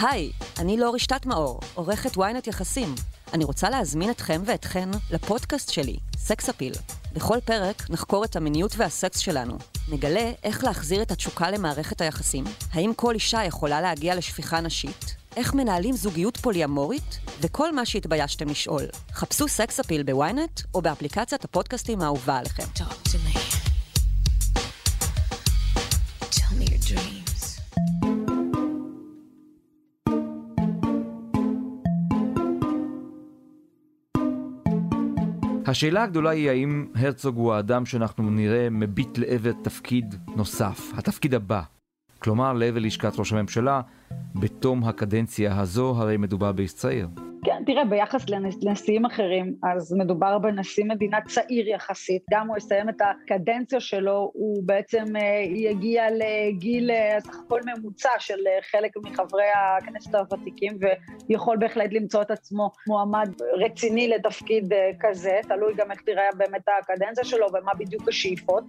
היי, 0.00 0.30
אני 0.58 0.76
לא 0.76 0.94
רשתת 0.94 1.26
מאור, 1.26 1.60
עורכת 1.74 2.16
ynet 2.16 2.48
יחסים. 2.48 2.88
אני 3.34 3.44
רוצה 3.44 3.70
להזמין 3.70 4.10
אתכם 4.10 4.40
ואתכן 4.44 4.88
לפודקאסט 5.10 5.72
שלי, 5.72 5.96
סקס 6.16 6.48
אפיל. 6.48 6.72
בכל 7.14 7.40
פרק 7.44 7.90
נחקור 7.90 8.24
את 8.24 8.36
המיניות 8.36 8.72
והסקס 8.76 9.18
שלנו. 9.18 9.54
נגלה 9.92 10.32
איך 10.44 10.64
להחזיר 10.64 11.02
את 11.02 11.10
התשוקה 11.10 11.50
למערכת 11.50 12.00
היחסים, 12.00 12.44
האם 12.72 12.92
כל 12.96 13.14
אישה 13.14 13.44
יכולה 13.44 13.80
להגיע 13.80 14.14
לשפיכה 14.14 14.60
נשית, 14.60 15.16
איך 15.38 15.54
מנהלים 15.54 15.94
זוגיות 15.94 16.36
פוליאמורית, 16.36 17.20
וכל 17.40 17.74
מה 17.74 17.86
שהתביישתם 17.86 18.48
לשאול. 18.48 18.82
חפשו 19.12 19.48
סקס 19.48 19.80
אפיל 19.80 20.02
בוויינט 20.02 20.60
או 20.74 20.82
באפליקציית 20.82 21.44
הפודקאסטים 21.44 22.00
האהובה 22.00 22.38
עליכם. 22.38 22.62
השאלה 35.66 36.02
הגדולה 36.02 36.30
היא 36.30 36.50
האם 36.50 36.86
הרצוג 36.94 37.36
הוא 37.36 37.52
האדם 37.52 37.86
שאנחנו 37.86 38.30
נראה 38.30 38.70
מביט 38.70 39.18
לעבר 39.18 39.52
תפקיד 39.62 40.14
נוסף, 40.36 40.80
התפקיד 40.96 41.34
הבא. 41.34 41.62
כלומר, 42.18 42.52
לעבר 42.52 42.80
לשכת 42.80 43.18
ראש 43.18 43.32
הממשלה, 43.32 43.80
בתום 44.40 44.84
הקדנציה 44.84 45.60
הזו, 45.60 45.94
הרי 45.96 46.16
מדובר 46.16 46.52
באיש 46.52 46.72
צעיר. 46.72 47.08
כן, 47.44 47.62
תראה, 47.66 47.84
ביחס 47.84 48.24
לנשיאים 48.62 49.04
אחרים, 49.04 49.54
אז 49.62 49.92
מדובר 49.92 50.38
בנשיא 50.38 50.84
מדינה 50.84 51.18
צעיר 51.28 51.68
יחסית. 51.68 52.22
גם 52.30 52.48
הוא 52.48 52.56
יסיים 52.56 52.88
את 52.88 52.94
הקדנציה 53.00 53.80
שלו, 53.80 54.30
הוא 54.34 54.62
בעצם 54.66 55.16
אה, 55.16 55.42
יגיע 55.46 56.04
לגיל 56.10 56.90
אה, 56.90 57.20
סך 57.20 57.38
הכל 57.46 57.60
ממוצע 57.66 58.10
של 58.18 58.38
אה, 58.46 58.62
חלק 58.70 58.90
מחברי 58.96 59.44
הכנסת 59.78 60.14
הוותיקים, 60.14 60.78
ויכול 61.28 61.56
בהחלט 61.56 61.92
למצוא 61.92 62.22
את 62.22 62.30
עצמו 62.30 62.70
מועמד 62.86 63.30
רציני 63.64 64.08
לתפקיד 64.08 64.72
כזה, 65.00 65.40
תלוי 65.48 65.74
גם 65.76 65.90
איך 65.90 66.00
תראה 66.00 66.24
באמת 66.36 66.64
הקדנציה 66.80 67.24
שלו 67.24 67.46
ומה 67.52 67.72
בדיוק 67.78 68.08
השאיפות. 68.08 68.64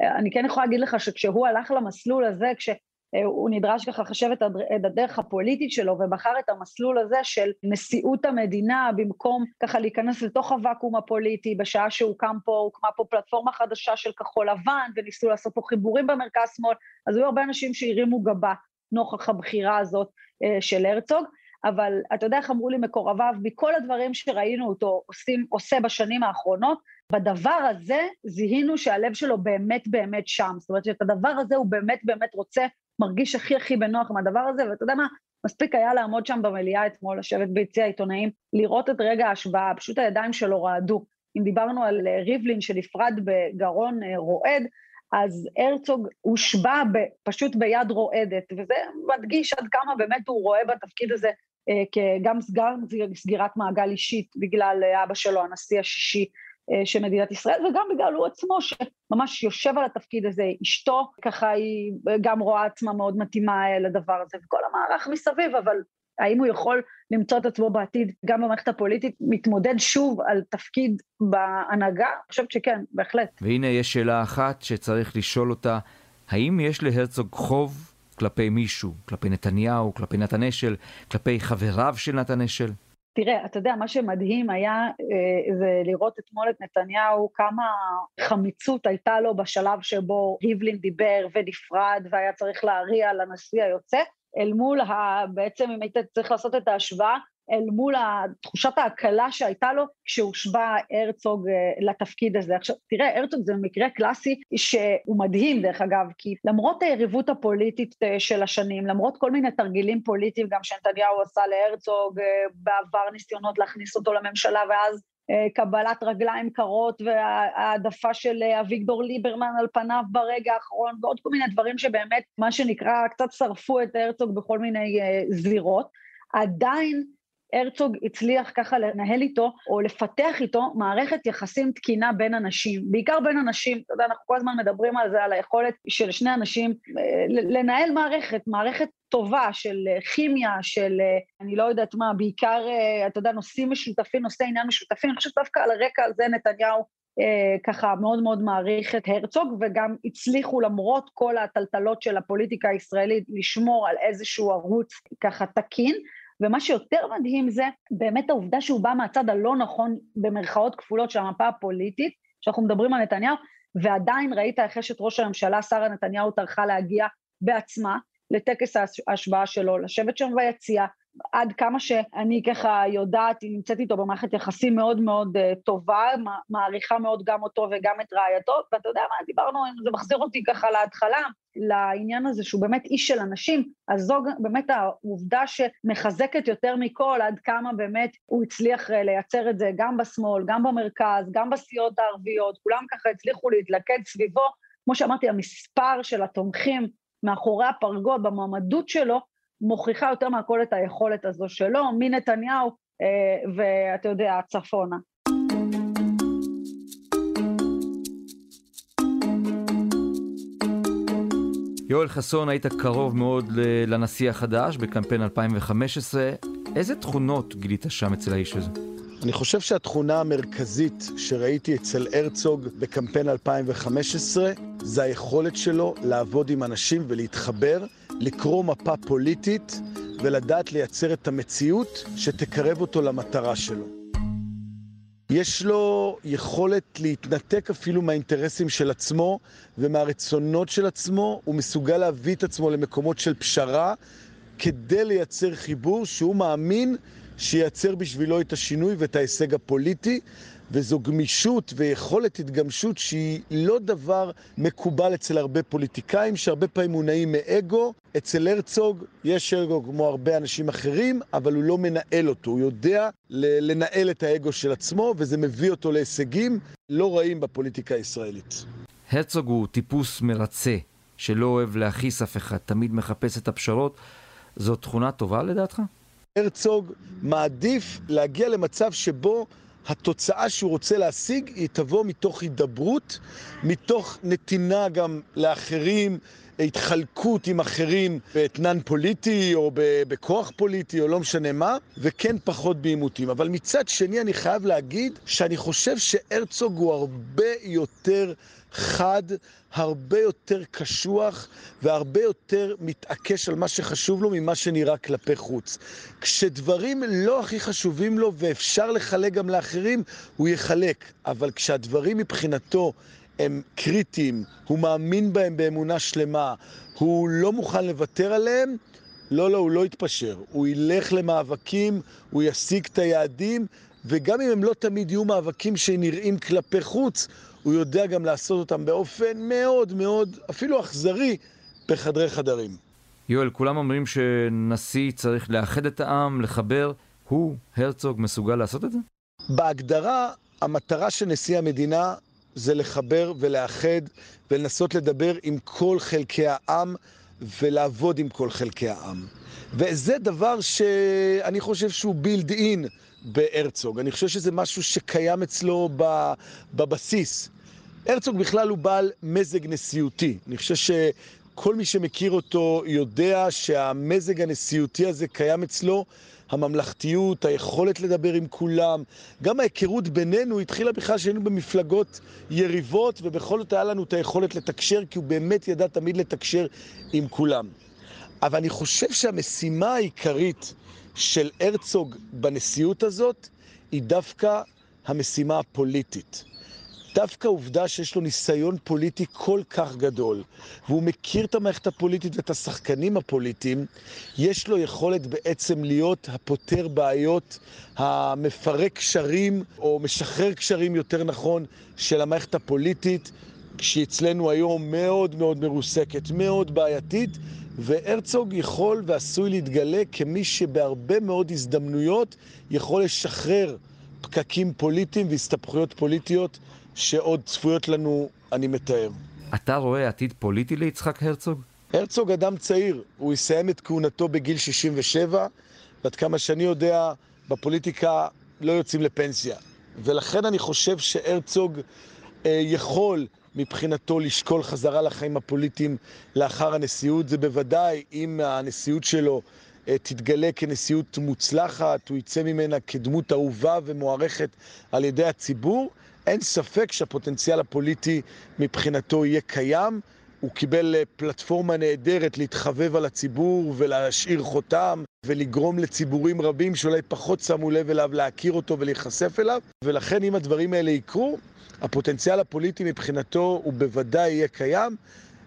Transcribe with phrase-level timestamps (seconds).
[0.00, 2.70] אני כן יכולה להגיד לך שכשהוא הלך למסלול הזה, כש...
[3.14, 4.28] אה, הוא נדרש ככה לחשב
[4.76, 10.52] את הדרך הפוליטית שלו ובחר את המסלול הזה של נשיאות המדינה במקום ככה להיכנס לתוך
[10.52, 15.60] הוואקום הפוליטי בשעה שהוקם פה, הוקמה פה פלטפורמה חדשה של כחול לבן וניסו לעשות פה
[15.68, 16.74] חיבורים במרכז שמאל,
[17.06, 18.54] אז היו הרבה אנשים שהרימו גבה
[18.92, 20.08] נוכח הבחירה הזאת
[20.42, 21.24] אה, של הרצוג,
[21.64, 26.78] אבל אתה יודע איך אמרו לי מקורביו, מכל הדברים שראינו אותו עושים, עושה בשנים האחרונות,
[27.12, 32.00] בדבר הזה זיהינו שהלב שלו באמת באמת שם, זאת אומרת שאת הדבר הזה הוא באמת
[32.04, 32.66] באמת רוצה
[33.00, 35.06] מרגיש הכי הכי בנוח עם הדבר הזה, ואתה יודע מה,
[35.46, 40.32] מספיק היה לעמוד שם במליאה אתמול, לשבת ביציע העיתונאים, לראות את רגע ההשוואה, פשוט הידיים
[40.32, 41.04] שלו רעדו.
[41.38, 44.62] אם דיברנו על אה, ריבלין שנפרד בגרון אה, רועד,
[45.12, 46.82] אז הרצוג הושבע
[47.22, 48.74] פשוט ביד רועדת, וזה
[49.16, 51.30] מדגיש עד כמה באמת הוא רואה בתפקיד הזה
[51.68, 52.74] אה, סגר,
[53.14, 56.26] סגירת מעגל אישית בגלל אבא שלו, הנשיא השישי
[56.84, 61.92] של מדינת ישראל, וגם בגלל הוא עצמו שממש יושב על התפקיד הזה, אשתו ככה היא
[62.20, 65.76] גם רואה עצמה מאוד מתאימה אה, לדבר הזה, וכל המערך מסביב, אבל
[66.18, 72.06] האם הוא יכול למצוא את עצמו בעתיד, גם במערכת הפוליטית, מתמודד שוב על תפקיד בהנהגה?
[72.06, 73.28] אני חושבת שכן, בהחלט.
[73.40, 75.78] והנה יש שאלה אחת שצריך לשאול אותה,
[76.28, 80.76] האם יש להרצוג חוב כלפי מישהו, כלפי נתניהו, כלפי נתן אשל,
[81.10, 82.70] כלפי חבריו של נתן אשל?
[83.12, 87.64] תראה, אתה יודע, מה שמדהים היה אה, זה לראות אתמול את נתניהו, כמה
[88.20, 93.98] חמיצות הייתה לו בשלב שבו ריבלין דיבר ונפרד והיה צריך להריע לנשיא היוצא,
[94.38, 97.16] אל מול, ה, בעצם אם היית צריך לעשות את ההשוואה,
[97.50, 97.94] אל מול
[98.42, 102.56] תחושת ההקלה שהייתה לו כשהושבע הרצוג אה, לתפקיד הזה.
[102.56, 108.20] עכשיו, תראה, הרצוג זה מקרה קלאסי שהוא מדהים דרך אגב, כי למרות היריבות הפוליטית אה,
[108.20, 113.96] של השנים, למרות כל מיני תרגילים פוליטיים גם שנתניהו עשה להרצוג, אה, בעבר ניסיונות להכניס
[113.96, 115.02] אותו לממשלה ואז
[115.54, 121.78] קבלת רגליים קרות והעדפה של אביגדור ליברמן על פניו ברגע האחרון ועוד כל מיני דברים
[121.78, 125.88] שבאמת, מה שנקרא, קצת שרפו את הרצוג בכל מיני זירות.
[126.34, 127.04] עדיין
[127.52, 133.38] הרצוג הצליח ככה לנהל איתו, או לפתח איתו, מערכת יחסים תקינה בין אנשים, בעיקר בין
[133.38, 137.26] אנשים, אתה יודע, אנחנו כל הזמן מדברים על זה, על היכולת של שני אנשים אה,
[137.28, 142.66] לנהל מערכת, מערכת טובה של אה, כימיה, של אה, אני לא יודעת מה, בעיקר,
[143.06, 147.00] אתה יודע, נושאים משותפים, נושאי עניין משותפים, אני חושבת דווקא על הרקע הזה נתניהו
[147.66, 153.88] ככה מאוד מאוד מעריך את הרצוג, וגם הצליחו למרות כל הטלטלות של הפוליטיקה הישראלית לשמור
[153.88, 155.94] על איזשהו ערוץ ככה תקין.
[156.40, 161.48] ומה שיותר מדהים זה באמת העובדה שהוא בא מהצד הלא נכון במרכאות כפולות של המפה
[161.48, 163.36] הפוליטית, שאנחנו מדברים על נתניהו,
[163.82, 167.06] ועדיין ראית איך אשת ראש הממשלה, שרה נתניהו, טרחה להגיע
[167.40, 167.98] בעצמה
[168.30, 168.76] לטקס
[169.08, 170.86] ההשבעה שלו, לשבת שם ביציע,
[171.32, 176.08] עד כמה שאני ככה יודעת, היא נמצאת איתו במערכת יחסים מאוד מאוד uh, טובה,
[176.50, 180.70] מעריכה מאוד גם אותו וגם את רעייתו, ואתה יודע מה, דיברנו, זה מחזיר אותי ככה
[180.70, 181.18] להתחלה,
[181.56, 187.38] לעניין הזה שהוא באמת איש של אנשים, אז זו באמת העובדה שמחזקת יותר מכל עד
[187.44, 192.58] כמה באמת הוא הצליח אה, לייצר את זה גם בשמאל, גם במרכז, גם בסיעות הערביות,
[192.62, 194.44] כולם ככה הצליחו להתלכד סביבו,
[194.84, 196.88] כמו שאמרתי, המספר של התומכים
[197.22, 199.20] מאחורי הפרגוד במועמדות שלו,
[199.60, 202.70] מוכיחה יותר מהכל את היכולת הזו שלו, מנתניהו
[203.02, 203.06] אה,
[203.56, 204.96] ואתה יודע, צפונה.
[211.90, 213.44] יואל חסון, היית קרוב מאוד
[213.86, 216.30] לנשיא החדש בקמפיין 2015.
[216.76, 218.70] איזה תכונות גילית שם אצל האיש הזה?
[219.22, 224.52] אני חושב שהתכונה המרכזית שראיתי אצל הרצוג בקמפיין 2015
[224.82, 227.84] זה היכולת שלו לעבוד עם אנשים ולהתחבר,
[228.20, 229.80] לקרוא מפה פוליטית
[230.22, 233.84] ולדעת לייצר את המציאות שתקרב אותו למטרה שלו.
[235.30, 239.40] יש לו יכולת להתנתק אפילו מהאינטרסים של עצמו
[239.78, 243.94] ומהרצונות של עצמו, הוא מסוגל להביא את עצמו למקומות של פשרה
[244.58, 246.96] כדי לייצר חיבור שהוא מאמין
[247.36, 250.20] שייצר בשבילו את השינוי ואת ההישג הפוליטי,
[250.70, 257.94] וזו גמישות ויכולת התגמשות שהיא לא דבר מקובל אצל הרבה פוליטיקאים, שהרבה פעמים מונעים מאגו.
[258.16, 262.50] אצל הרצוג יש אגו כמו הרבה אנשים אחרים, אבל הוא לא מנהל אותו.
[262.50, 266.58] הוא יודע לנהל את האגו של עצמו, וזה מביא אותו להישגים
[266.90, 268.64] לא רעים בפוליטיקה הישראלית.
[269.10, 270.76] הרצוג הוא טיפוס מרצה,
[271.16, 273.96] שלא אוהב להכעיס אף אחד, תמיד מחפש את הפשרות.
[274.56, 275.82] זו תכונה טובה לדעתך?
[276.38, 279.46] הרצוג מעדיף להגיע למצב שבו
[279.86, 283.18] התוצאה שהוא רוצה להשיג היא תבוא מתוך הידברות,
[283.62, 286.18] מתוך נתינה גם לאחרים,
[286.58, 289.70] התחלקות עם אחרים באתנן פוליטי או
[290.08, 293.30] בכוח פוליטי או לא משנה מה, וכן פחות בעימותים.
[293.30, 298.32] אבל מצד שני אני חייב להגיד שאני חושב שהרצוג הוא הרבה יותר
[298.72, 299.22] חד,
[299.72, 301.48] הרבה יותר קשוח
[301.82, 305.78] והרבה יותר מתעקש על מה שחשוב לו ממה שנראה כלפי חוץ.
[306.20, 310.02] כשדברים לא הכי חשובים לו ואפשר לחלק גם לאחרים,
[310.36, 311.04] הוא יחלק.
[311.26, 312.92] אבל כשהדברים מבחינתו
[313.38, 316.54] הם קריטיים, הוא מאמין בהם באמונה שלמה,
[316.98, 318.76] הוא לא מוכן לוותר עליהם,
[319.30, 320.36] לא, לא, הוא לא יתפשר.
[320.52, 323.66] הוא ילך למאבקים, הוא ישיג את היעדים,
[324.04, 327.28] וגם אם הם לא תמיד יהיו מאבקים שנראים כלפי חוץ,
[327.62, 331.36] הוא יודע גם לעשות אותם באופן מאוד מאוד, אפילו אכזרי,
[331.88, 332.76] בחדרי חדרים.
[333.28, 336.92] יואל, כולם אומרים שנשיא צריך לאחד את העם, לחבר.
[337.28, 338.98] הוא, הרצוג, מסוגל לעשות את זה?
[339.48, 340.32] בהגדרה,
[340.62, 342.14] המטרה של נשיא המדינה
[342.54, 344.00] זה לחבר ולאחד
[344.50, 346.94] ולנסות לדבר עם כל חלקי העם
[347.62, 349.26] ולעבוד עם כל חלקי העם.
[349.74, 352.84] וזה דבר שאני חושב שהוא בילד אין
[353.22, 353.98] בהרצוג.
[353.98, 355.88] אני חושב שזה משהו שקיים אצלו
[356.74, 357.48] בבסיס.
[358.06, 360.38] הרצוג בכלל הוא בעל מזג נשיאותי.
[360.48, 366.04] אני חושב שכל מי שמכיר אותו יודע שהמזג הנשיאותי הזה קיים אצלו.
[366.50, 369.02] הממלכתיות, היכולת לדבר עם כולם,
[369.42, 375.02] גם ההיכרות בינינו התחילה בכלל שהיינו במפלגות יריבות, ובכל זאת היה לנו את היכולת לתקשר,
[375.10, 376.66] כי הוא באמת ידע תמיד לתקשר
[377.12, 377.68] עם כולם.
[378.42, 380.74] אבל אני חושב שהמשימה העיקרית
[381.20, 383.48] של הרצוג בנשיאות הזאת
[383.92, 384.62] היא דווקא
[385.06, 386.44] המשימה הפוליטית.
[387.14, 390.42] דווקא העובדה שיש לו ניסיון פוליטי כל כך גדול,
[390.88, 393.86] והוא מכיר את המערכת הפוליטית ואת השחקנים הפוליטיים,
[394.38, 397.58] יש לו יכולת בעצם להיות הפותר בעיות,
[397.96, 401.64] המפרק קשרים, או משחרר קשרים יותר נכון,
[401.96, 403.30] של המערכת הפוליטית,
[403.78, 407.30] שאצלנו היום מאוד מאוד מרוסקת, מאוד בעייתית,
[407.78, 412.36] והרצוג יכול ועשוי להתגלה כמי שבהרבה מאוד הזדמנויות
[412.70, 413.76] יכול לשחרר
[414.20, 416.58] פקקים פוליטיים והסתבכויות פוליטיות
[416.94, 419.10] שעוד צפויות לנו, אני מתאר.
[419.54, 421.60] אתה רואה עתיד פוליטי ליצחק הרצוג?
[421.92, 425.46] הרצוג אדם צעיר, הוא יסיים את כהונתו בגיל 67,
[426.04, 427.12] ועד כמה שאני יודע,
[427.48, 428.26] בפוליטיקה
[428.60, 429.56] לא יוצאים לפנסיה.
[430.02, 431.80] ולכן אני חושב שהרצוג
[432.46, 435.96] אה, יכול מבחינתו לשקול חזרה לחיים הפוליטיים
[436.36, 437.28] לאחר הנשיאות.
[437.28, 439.42] זה בוודאי, אם הנשיאות שלו
[439.88, 444.50] אה, תתגלה כנשיאות מוצלחת, הוא יצא ממנה כדמות אהובה ומוערכת
[444.92, 445.90] על ידי הציבור,
[446.26, 448.22] אין ספק שהפוטנציאל הפוליטי
[448.58, 450.00] מבחינתו יהיה קיים.
[450.40, 457.40] הוא קיבל אה, פלטפורמה נהדרת להתחבב על הציבור ולהשאיר חותם ולגרום לציבורים רבים שאולי פחות
[457.40, 461.38] שמו לב אליו להכיר אותו ולהיחשף אליו ולכן אם הדברים האלה יקרו,
[461.82, 464.96] הפוטנציאל הפוליטי מבחינתו הוא בוודאי יהיה קיים.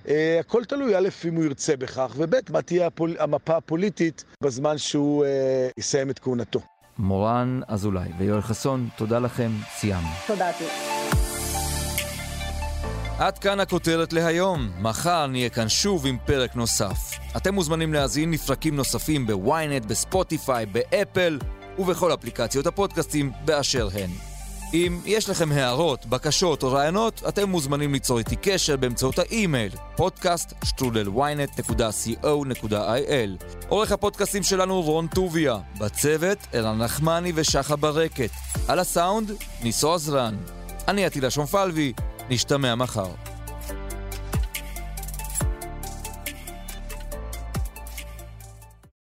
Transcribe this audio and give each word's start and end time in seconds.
Uh, 0.06 0.10
הכל 0.40 0.66
תלוי, 0.66 0.98
א', 0.98 1.10
אם 1.28 1.36
הוא 1.36 1.44
ירצה 1.44 1.76
בכך, 1.78 2.14
וב', 2.18 2.36
מה 2.50 2.62
תהיה 2.62 2.88
הפול... 2.88 3.16
המפה 3.20 3.58
הפוליטית 3.58 4.24
בזמן 4.44 4.78
שהוא 4.78 5.26
uh, 5.26 5.28
יסיים 5.80 6.10
את 6.10 6.20
כהונתו. 6.20 6.62
מורן 6.98 7.60
אזולאי 7.68 8.10
ויואל 8.18 8.42
חסון, 8.42 8.90
תודה 8.98 9.20
לכם, 9.20 9.52
סיימנו. 9.80 10.08
תודה, 10.28 10.52
תודה. 10.60 10.72
עד 13.20 13.38
כאן 13.38 13.60
הכותרת 13.60 14.14
להיום. 14.14 14.70
מחר 14.80 15.28
נהיה 15.28 15.50
כאן 15.50 15.70
שוב 15.70 16.06
עם 16.06 16.18
פרק 16.26 16.56
נוסף. 16.56 17.13
אתם 17.38 17.54
מוזמנים 17.54 17.94
להאזין 17.94 18.32
לפרקים 18.32 18.76
נוספים 18.76 19.28
בוויינט, 19.28 19.86
בספוטיפיי, 19.86 20.66
באפל 20.66 21.40
ובכל 21.80 22.14
אפליקציות 22.14 22.68
הפודקאסטים 22.68 23.32
באשר 23.46 23.90
הן. 23.94 24.10
אם 24.74 25.00
יש 25.06 25.30
לכם 25.30 25.52
הערות, 25.52 26.06
בקשות 26.06 26.64
או 26.64 26.72
רעיונות, 26.72 27.24
אתם 27.28 27.50
מוזמנים 27.50 27.94
ליצור 27.94 28.18
איתי 28.18 28.36
קשר 28.42 28.78
באמצעות 28.78 29.20
האימייל 29.20 29.72
podcast 29.98 30.66
שטרודלוויינט.co.il 30.66 33.44
עורך 33.68 33.92
הפודקאסטים 33.92 34.44
שלנו 34.44 34.82
רון 34.82 35.08
טוביה, 35.08 35.58
בצוות 35.80 36.38
ערן 36.54 36.78
נחמני 36.78 37.32
ושחה 37.36 37.76
ברקת, 37.76 38.30
על 38.68 38.80
הסאונד 38.80 39.32
ניסו 39.64 39.94
עזרן. 39.94 40.36
אני 40.88 41.06
עטילה 41.06 41.30
שומפלבי, 41.30 41.94
נשתמע 42.30 42.76
מחר. 42.76 43.33